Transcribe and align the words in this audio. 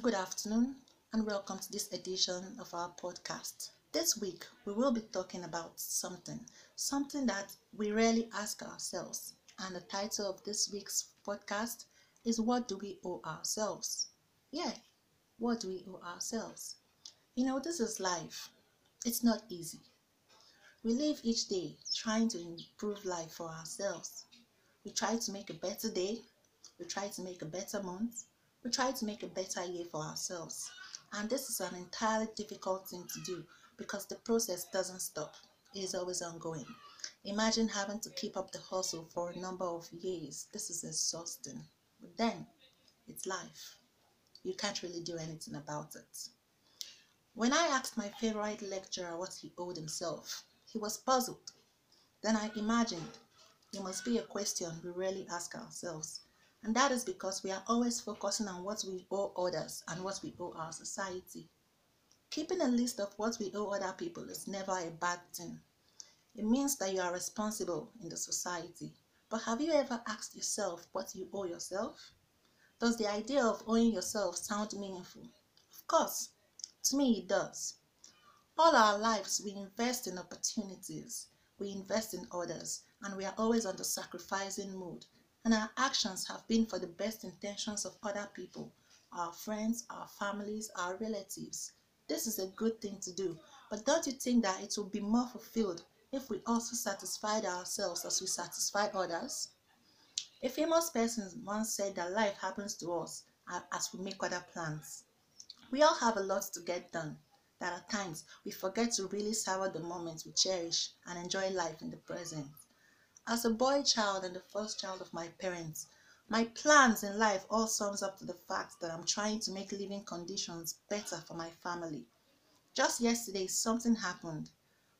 Good 0.00 0.14
afternoon, 0.14 0.76
and 1.12 1.26
welcome 1.26 1.58
to 1.58 1.72
this 1.72 1.92
edition 1.92 2.56
of 2.60 2.72
our 2.72 2.88
podcast. 3.02 3.70
This 3.90 4.16
week, 4.16 4.46
we 4.64 4.72
will 4.72 4.92
be 4.92 5.00
talking 5.00 5.42
about 5.42 5.80
something, 5.80 6.38
something 6.76 7.26
that 7.26 7.52
we 7.76 7.90
rarely 7.90 8.28
ask 8.32 8.62
ourselves. 8.62 9.32
And 9.58 9.74
the 9.74 9.80
title 9.80 10.30
of 10.30 10.44
this 10.44 10.70
week's 10.72 11.06
podcast 11.26 11.86
is 12.24 12.40
What 12.40 12.68
Do 12.68 12.78
We 12.78 13.00
Owe 13.04 13.20
Ourselves? 13.24 14.06
Yeah, 14.52 14.70
what 15.40 15.58
do 15.58 15.68
we 15.68 15.84
owe 15.88 16.00
ourselves? 16.06 16.76
You 17.34 17.46
know, 17.46 17.58
this 17.58 17.80
is 17.80 17.98
life, 17.98 18.50
it's 19.04 19.24
not 19.24 19.42
easy. 19.48 19.80
We 20.84 20.92
live 20.92 21.18
each 21.24 21.48
day 21.48 21.76
trying 21.92 22.28
to 22.28 22.40
improve 22.40 23.04
life 23.04 23.32
for 23.32 23.48
ourselves. 23.48 24.26
We 24.84 24.92
try 24.92 25.16
to 25.16 25.32
make 25.32 25.50
a 25.50 25.54
better 25.54 25.90
day, 25.90 26.20
we 26.78 26.86
try 26.86 27.08
to 27.08 27.22
make 27.22 27.42
a 27.42 27.46
better 27.46 27.82
month, 27.82 28.22
we 28.64 28.70
try 28.70 28.90
to 28.90 29.04
make 29.04 29.22
a 29.22 29.28
better 29.28 29.64
year 29.64 29.84
for 29.84 30.02
ourselves. 30.02 30.70
And 31.12 31.30
this 31.30 31.48
is 31.48 31.60
an 31.60 31.74
entirely 31.74 32.28
difficult 32.36 32.88
thing 32.88 33.06
to 33.12 33.20
do 33.22 33.44
because 33.76 34.06
the 34.06 34.16
process 34.16 34.66
doesn't 34.72 35.00
stop, 35.00 35.34
it 35.74 35.80
is 35.80 35.94
always 35.94 36.22
ongoing. 36.22 36.66
Imagine 37.24 37.68
having 37.68 38.00
to 38.00 38.10
keep 38.10 38.36
up 38.36 38.50
the 38.50 38.58
hustle 38.58 39.08
for 39.12 39.30
a 39.30 39.38
number 39.38 39.64
of 39.64 39.88
years. 39.92 40.46
This 40.52 40.70
is 40.70 40.84
exhausting. 40.84 41.64
But 42.00 42.16
then, 42.16 42.46
it's 43.06 43.26
life. 43.26 43.76
You 44.42 44.54
can't 44.54 44.82
really 44.82 45.02
do 45.02 45.16
anything 45.16 45.54
about 45.54 45.94
it. 45.94 46.28
When 47.34 47.52
I 47.52 47.66
asked 47.68 47.96
my 47.96 48.08
favorite 48.08 48.62
lecturer 48.62 49.16
what 49.16 49.34
he 49.34 49.52
owed 49.56 49.76
himself, 49.76 50.44
he 50.64 50.78
was 50.78 50.96
puzzled. 50.96 51.52
Then 52.22 52.36
I 52.36 52.50
imagined 52.56 53.18
it 53.72 53.82
must 53.82 54.04
be 54.04 54.18
a 54.18 54.22
question 54.22 54.80
we 54.82 54.90
rarely 54.90 55.26
ask 55.30 55.54
ourselves. 55.54 56.20
And 56.62 56.74
that 56.74 56.90
is 56.90 57.04
because 57.04 57.44
we 57.44 57.52
are 57.52 57.62
always 57.68 58.00
focusing 58.00 58.48
on 58.48 58.64
what 58.64 58.84
we 58.84 59.06
owe 59.10 59.32
others 59.36 59.84
and 59.86 60.02
what 60.02 60.20
we 60.22 60.34
owe 60.40 60.52
our 60.54 60.72
society. 60.72 61.48
Keeping 62.30 62.60
a 62.60 62.68
list 62.68 62.98
of 62.98 63.14
what 63.16 63.38
we 63.38 63.52
owe 63.54 63.70
other 63.70 63.92
people 63.92 64.28
is 64.28 64.48
never 64.48 64.76
a 64.76 64.90
bad 64.90 65.20
thing. 65.32 65.60
It 66.34 66.44
means 66.44 66.76
that 66.76 66.92
you 66.92 67.00
are 67.00 67.12
responsible 67.12 67.92
in 68.02 68.08
the 68.08 68.16
society. 68.16 68.92
But 69.30 69.42
have 69.42 69.60
you 69.60 69.72
ever 69.72 70.02
asked 70.06 70.34
yourself 70.34 70.88
what 70.92 71.14
you 71.14 71.28
owe 71.32 71.44
yourself? 71.44 72.12
Does 72.80 72.96
the 72.96 73.06
idea 73.08 73.44
of 73.44 73.62
owing 73.66 73.92
yourself 73.92 74.36
sound 74.36 74.72
meaningful? 74.72 75.28
Of 75.72 75.86
course, 75.86 76.30
to 76.84 76.96
me 76.96 77.20
it 77.20 77.28
does. 77.28 77.74
All 78.56 78.74
our 78.74 78.98
lives, 78.98 79.40
we 79.44 79.52
invest 79.52 80.06
in 80.06 80.18
opportunities, 80.18 81.28
we 81.58 81.70
invest 81.70 82.14
in 82.14 82.26
others, 82.32 82.82
and 83.02 83.16
we 83.16 83.24
are 83.24 83.34
always 83.38 83.64
on 83.64 83.76
the 83.76 83.84
sacrificing 83.84 84.76
mood 84.76 85.06
and 85.44 85.54
our 85.54 85.70
actions 85.76 86.26
have 86.28 86.46
been 86.48 86.66
for 86.66 86.78
the 86.78 86.86
best 86.86 87.24
intentions 87.24 87.84
of 87.84 87.96
other 88.02 88.28
people, 88.34 88.72
our 89.12 89.32
friends, 89.32 89.84
our 89.90 90.08
families, 90.18 90.70
our 90.76 90.96
relatives. 90.96 91.72
This 92.08 92.26
is 92.26 92.38
a 92.38 92.46
good 92.56 92.80
thing 92.80 92.98
to 93.02 93.12
do, 93.12 93.38
but 93.70 93.84
don't 93.84 94.06
you 94.06 94.12
think 94.12 94.44
that 94.44 94.62
it 94.62 94.74
will 94.76 94.88
be 94.88 95.00
more 95.00 95.26
fulfilled 95.28 95.82
if 96.12 96.30
we 96.30 96.40
also 96.46 96.74
satisfied 96.74 97.44
ourselves 97.44 98.04
as 98.04 98.20
we 98.20 98.26
satisfy 98.26 98.86
others? 98.86 99.48
A 100.42 100.48
famous 100.48 100.90
person 100.90 101.28
once 101.44 101.74
said 101.74 101.94
that 101.96 102.12
life 102.12 102.36
happens 102.38 102.74
to 102.76 102.92
us 102.92 103.24
as 103.72 103.90
we 103.92 104.04
make 104.04 104.22
other 104.22 104.44
plans. 104.52 105.04
We 105.70 105.82
all 105.82 105.94
have 105.94 106.16
a 106.16 106.20
lot 106.20 106.42
to 106.54 106.60
get 106.60 106.92
done, 106.92 107.18
that 107.60 107.72
at 107.72 107.90
times 107.90 108.24
we 108.44 108.52
forget 108.52 108.92
to 108.92 109.06
really 109.08 109.34
savor 109.34 109.68
the 109.68 109.80
moments 109.80 110.24
we 110.24 110.32
cherish 110.32 110.90
and 111.06 111.18
enjoy 111.18 111.50
life 111.50 111.82
in 111.82 111.90
the 111.90 111.96
present. 111.96 112.46
As 113.30 113.44
a 113.44 113.50
boy 113.50 113.82
child 113.82 114.24
and 114.24 114.34
the 114.34 114.40
first 114.40 114.80
child 114.80 115.02
of 115.02 115.12
my 115.12 115.28
parents, 115.28 115.86
my 116.30 116.44
plans 116.44 117.02
in 117.02 117.18
life 117.18 117.44
all 117.50 117.66
sums 117.66 118.02
up 118.02 118.18
to 118.18 118.24
the 118.24 118.32
fact 118.32 118.80
that 118.80 118.90
I'm 118.90 119.04
trying 119.04 119.40
to 119.40 119.50
make 119.50 119.70
living 119.70 120.02
conditions 120.02 120.76
better 120.88 121.18
for 121.18 121.34
my 121.34 121.50
family. 121.50 122.06
Just 122.72 123.02
yesterday, 123.02 123.46
something 123.46 123.96
happened. 123.96 124.48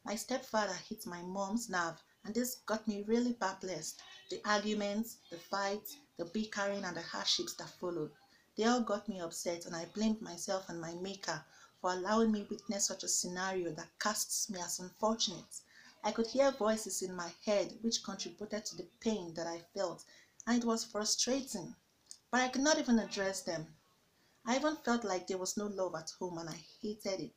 My 0.04 0.14
stepfather 0.14 0.74
hit 0.74 1.06
my 1.06 1.22
mom's 1.22 1.70
nerve, 1.70 2.02
and 2.22 2.34
this 2.34 2.56
got 2.66 2.86
me 2.86 3.02
really 3.04 3.32
perplexed. 3.32 4.02
The 4.28 4.42
arguments, 4.44 5.16
the 5.30 5.38
fights, 5.38 5.96
the 6.18 6.26
bickering, 6.26 6.84
and 6.84 6.98
the 6.98 7.00
hardships 7.00 7.54
that 7.54 7.70
followed. 7.80 8.12
They 8.58 8.64
all 8.64 8.82
got 8.82 9.08
me 9.08 9.20
upset, 9.20 9.64
and 9.64 9.74
I 9.74 9.86
blamed 9.86 10.20
myself 10.20 10.68
and 10.68 10.78
my 10.78 10.92
maker 10.96 11.42
for 11.80 11.92
allowing 11.92 12.32
me 12.32 12.46
witness 12.50 12.88
such 12.88 13.04
a 13.04 13.08
scenario 13.08 13.72
that 13.72 13.98
casts 13.98 14.50
me 14.50 14.60
as 14.60 14.80
unfortunate. 14.80 15.62
I 16.08 16.12
could 16.12 16.28
hear 16.28 16.50
voices 16.50 17.02
in 17.02 17.14
my 17.14 17.30
head 17.44 17.76
which 17.82 18.02
contributed 18.02 18.64
to 18.64 18.76
the 18.76 18.88
pain 18.98 19.34
that 19.34 19.46
I 19.46 19.60
felt, 19.74 20.06
and 20.46 20.56
it 20.56 20.66
was 20.66 20.82
frustrating. 20.82 21.76
But 22.30 22.40
I 22.40 22.48
could 22.48 22.62
not 22.62 22.78
even 22.78 22.98
address 22.98 23.42
them. 23.42 23.76
I 24.46 24.56
even 24.56 24.76
felt 24.76 25.04
like 25.04 25.26
there 25.26 25.36
was 25.36 25.58
no 25.58 25.66
love 25.66 25.94
at 25.96 26.12
home 26.18 26.38
and 26.38 26.48
I 26.48 26.64
hated 26.80 27.20
it. 27.20 27.36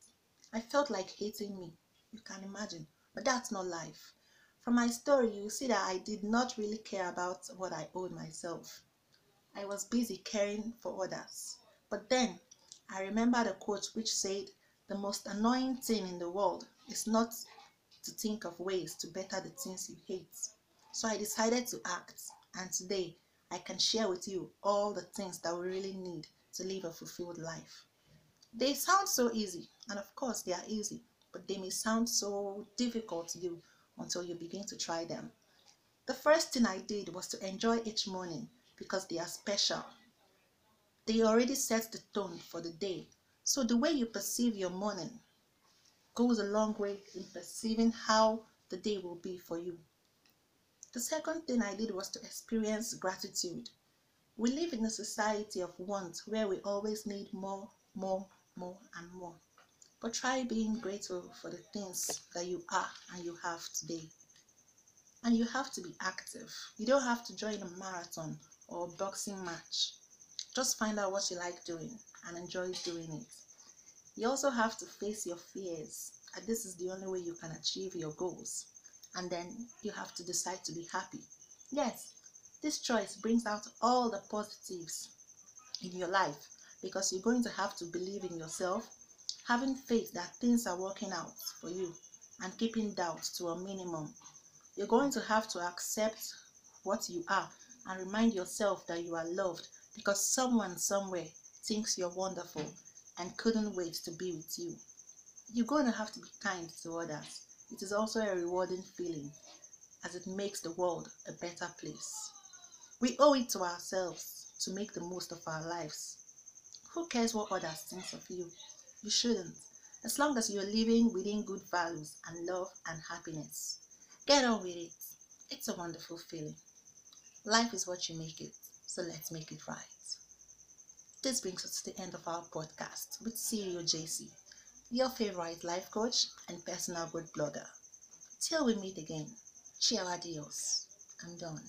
I 0.54 0.62
felt 0.62 0.88
like 0.88 1.10
hating 1.10 1.54
me. 1.54 1.76
You 2.12 2.20
can 2.22 2.42
imagine. 2.44 2.86
But 3.14 3.26
that's 3.26 3.50
not 3.52 3.66
life. 3.66 4.14
From 4.62 4.76
my 4.76 4.88
story, 4.88 5.36
you 5.36 5.50
see 5.50 5.66
that 5.66 5.86
I 5.86 5.98
did 5.98 6.24
not 6.24 6.56
really 6.56 6.78
care 6.78 7.10
about 7.10 7.50
what 7.58 7.74
I 7.74 7.90
owed 7.94 8.12
myself. 8.12 8.80
I 9.54 9.66
was 9.66 9.84
busy 9.84 10.16
caring 10.16 10.72
for 10.80 11.04
others. 11.04 11.56
But 11.90 12.08
then 12.08 12.40
I 12.88 13.02
remembered 13.02 13.48
a 13.48 13.52
quote 13.52 13.90
which 13.92 14.14
said, 14.14 14.46
The 14.88 14.94
most 14.94 15.26
annoying 15.26 15.76
thing 15.76 16.08
in 16.08 16.18
the 16.18 16.30
world 16.30 16.66
is 16.88 17.06
not 17.06 17.34
to 18.04 18.10
think 18.10 18.44
of 18.44 18.58
ways 18.58 18.94
to 18.96 19.06
better 19.08 19.40
the 19.40 19.50
things 19.50 19.88
you 19.88 19.96
hate. 20.06 20.36
So 20.92 21.08
I 21.08 21.16
decided 21.16 21.66
to 21.68 21.80
act, 21.86 22.20
and 22.58 22.70
today 22.72 23.16
I 23.50 23.58
can 23.58 23.78
share 23.78 24.08
with 24.08 24.26
you 24.28 24.50
all 24.62 24.92
the 24.92 25.02
things 25.02 25.38
that 25.40 25.54
we 25.54 25.66
really 25.66 25.94
need 25.94 26.26
to 26.54 26.64
live 26.64 26.84
a 26.84 26.90
fulfilled 26.90 27.38
life. 27.38 27.84
They 28.54 28.74
sound 28.74 29.08
so 29.08 29.30
easy, 29.32 29.68
and 29.88 29.98
of 29.98 30.14
course 30.14 30.42
they 30.42 30.52
are 30.52 30.64
easy, 30.66 31.02
but 31.32 31.48
they 31.48 31.56
may 31.56 31.70
sound 31.70 32.08
so 32.08 32.66
difficult 32.76 33.28
to 33.28 33.40
do 33.40 33.58
until 33.98 34.22
you 34.22 34.34
begin 34.34 34.64
to 34.66 34.76
try 34.76 35.04
them. 35.04 35.32
The 36.06 36.14
first 36.14 36.52
thing 36.52 36.66
I 36.66 36.78
did 36.78 37.14
was 37.14 37.28
to 37.28 37.46
enjoy 37.46 37.80
each 37.84 38.06
morning 38.08 38.48
because 38.76 39.06
they 39.06 39.18
are 39.18 39.26
special. 39.26 39.84
They 41.06 41.22
already 41.22 41.54
set 41.54 41.92
the 41.92 42.00
tone 42.12 42.38
for 42.38 42.60
the 42.60 42.72
day. 42.72 43.08
So 43.44 43.62
the 43.64 43.76
way 43.76 43.92
you 43.92 44.06
perceive 44.06 44.56
your 44.56 44.70
morning 44.70 45.20
goes 46.14 46.38
a 46.38 46.44
long 46.44 46.74
way 46.78 46.98
in 47.14 47.24
perceiving 47.32 47.92
how 47.92 48.42
the 48.68 48.76
day 48.76 48.98
will 48.98 49.16
be 49.16 49.38
for 49.38 49.58
you. 49.58 49.78
The 50.92 51.00
second 51.00 51.46
thing 51.46 51.62
I 51.62 51.74
did 51.74 51.90
was 51.90 52.10
to 52.10 52.20
experience 52.20 52.92
gratitude. 52.94 53.70
We 54.36 54.50
live 54.50 54.74
in 54.74 54.84
a 54.84 54.90
society 54.90 55.60
of 55.60 55.78
want 55.78 56.22
where 56.26 56.46
we 56.46 56.60
always 56.60 57.06
need 57.06 57.32
more, 57.32 57.70
more, 57.94 58.26
more, 58.56 58.78
and 58.96 59.10
more. 59.12 59.34
But 60.00 60.12
try 60.12 60.42
being 60.42 60.78
grateful 60.80 61.32
for 61.40 61.48
the 61.48 61.64
things 61.72 62.22
that 62.34 62.46
you 62.46 62.62
are 62.70 62.90
and 63.14 63.24
you 63.24 63.36
have 63.42 63.62
today. 63.72 64.10
And 65.24 65.36
you 65.36 65.44
have 65.44 65.72
to 65.72 65.80
be 65.80 65.94
active. 66.00 66.52
You 66.76 66.86
don't 66.86 67.04
have 67.04 67.24
to 67.26 67.36
join 67.36 67.62
a 67.62 67.68
marathon 67.78 68.38
or 68.68 68.84
a 68.84 68.96
boxing 68.96 69.42
match. 69.44 69.94
Just 70.54 70.78
find 70.78 70.98
out 70.98 71.12
what 71.12 71.30
you 71.30 71.38
like 71.38 71.64
doing 71.64 71.98
and 72.26 72.36
enjoy 72.36 72.72
doing 72.84 73.12
it. 73.12 73.26
You 74.14 74.28
also 74.28 74.50
have 74.50 74.76
to 74.76 74.84
face 74.84 75.24
your 75.24 75.38
fears, 75.38 76.12
and 76.36 76.46
this 76.46 76.66
is 76.66 76.76
the 76.76 76.90
only 76.90 77.06
way 77.06 77.20
you 77.20 77.32
can 77.32 77.50
achieve 77.52 77.94
your 77.94 78.12
goals. 78.12 78.66
And 79.14 79.30
then 79.30 79.68
you 79.80 79.90
have 79.92 80.14
to 80.16 80.22
decide 80.22 80.62
to 80.64 80.72
be 80.72 80.86
happy. 80.92 81.20
Yes, 81.70 82.12
this 82.60 82.80
choice 82.80 83.16
brings 83.16 83.46
out 83.46 83.66
all 83.80 84.10
the 84.10 84.22
positives 84.30 85.08
in 85.82 85.96
your 85.96 86.08
life 86.08 86.48
because 86.82 87.10
you're 87.10 87.22
going 87.22 87.42
to 87.44 87.50
have 87.50 87.74
to 87.76 87.86
believe 87.86 88.24
in 88.24 88.36
yourself, 88.36 88.86
having 89.48 89.74
faith 89.74 90.12
that 90.12 90.36
things 90.36 90.66
are 90.66 90.78
working 90.78 91.12
out 91.12 91.38
for 91.60 91.70
you, 91.70 91.94
and 92.42 92.58
keeping 92.58 92.92
doubt 92.92 93.22
to 93.38 93.48
a 93.48 93.58
minimum. 93.58 94.12
You're 94.76 94.86
going 94.88 95.10
to 95.12 95.20
have 95.22 95.48
to 95.48 95.60
accept 95.60 96.34
what 96.82 97.08
you 97.08 97.24
are 97.28 97.48
and 97.86 98.06
remind 98.06 98.34
yourself 98.34 98.86
that 98.88 99.04
you 99.04 99.14
are 99.14 99.26
loved 99.26 99.68
because 99.94 100.26
someone 100.26 100.76
somewhere 100.76 101.28
thinks 101.64 101.96
you're 101.96 102.10
wonderful 102.14 102.74
and 103.18 103.36
couldn't 103.36 103.74
wait 103.74 103.94
to 104.04 104.10
be 104.12 104.34
with 104.34 104.58
you. 104.58 104.76
You're 105.52 105.66
going 105.66 105.86
to 105.86 105.92
have 105.92 106.12
to 106.12 106.20
be 106.20 106.28
kind 106.42 106.68
to 106.82 106.98
others. 106.98 107.46
It 107.70 107.82
is 107.82 107.92
also 107.92 108.20
a 108.20 108.34
rewarding 108.34 108.82
feeling 108.82 109.30
as 110.04 110.14
it 110.14 110.26
makes 110.26 110.60
the 110.60 110.72
world 110.72 111.10
a 111.28 111.32
better 111.32 111.68
place. 111.78 112.30
We 113.00 113.16
owe 113.18 113.34
it 113.34 113.48
to 113.50 113.60
ourselves 113.60 114.52
to 114.60 114.72
make 114.72 114.92
the 114.92 115.00
most 115.00 115.32
of 115.32 115.42
our 115.46 115.66
lives. 115.68 116.18
Who 116.94 117.06
cares 117.06 117.34
what 117.34 117.50
others 117.50 117.86
think 117.88 118.12
of 118.12 118.28
you? 118.28 118.50
You 119.02 119.10
shouldn't, 119.10 119.54
as 120.04 120.18
long 120.18 120.36
as 120.38 120.50
you're 120.50 120.64
living 120.64 121.12
within 121.12 121.42
good 121.42 121.62
values 121.70 122.16
and 122.28 122.46
love 122.46 122.68
and 122.88 123.00
happiness. 123.08 123.78
Get 124.26 124.44
on 124.44 124.62
with 124.62 124.76
it. 124.76 124.92
It's 125.50 125.68
a 125.68 125.74
wonderful 125.74 126.18
feeling. 126.18 126.56
Life 127.44 127.74
is 127.74 127.86
what 127.86 128.08
you 128.08 128.16
make 128.16 128.40
it, 128.40 128.52
so 128.86 129.02
let's 129.02 129.32
make 129.32 129.50
it 129.50 129.66
right. 129.66 129.76
This 131.22 131.40
brings 131.40 131.64
us 131.64 131.80
to 131.80 131.92
the 131.92 132.02
end 132.02 132.14
of 132.14 132.26
our 132.26 132.42
podcast 132.42 133.22
with 133.22 133.36
CEO 133.36 133.80
JC, 133.84 134.28
your 134.90 135.08
favorite 135.08 135.62
life 135.62 135.88
coach 135.88 136.26
and 136.48 136.64
personal 136.64 137.06
growth 137.06 137.32
blogger. 137.32 137.68
Till 138.40 138.66
we 138.66 138.74
meet 138.74 138.98
again, 138.98 139.30
ciao 139.78 140.04
adios. 140.08 140.88
I'm 141.22 141.38
done. 141.38 141.62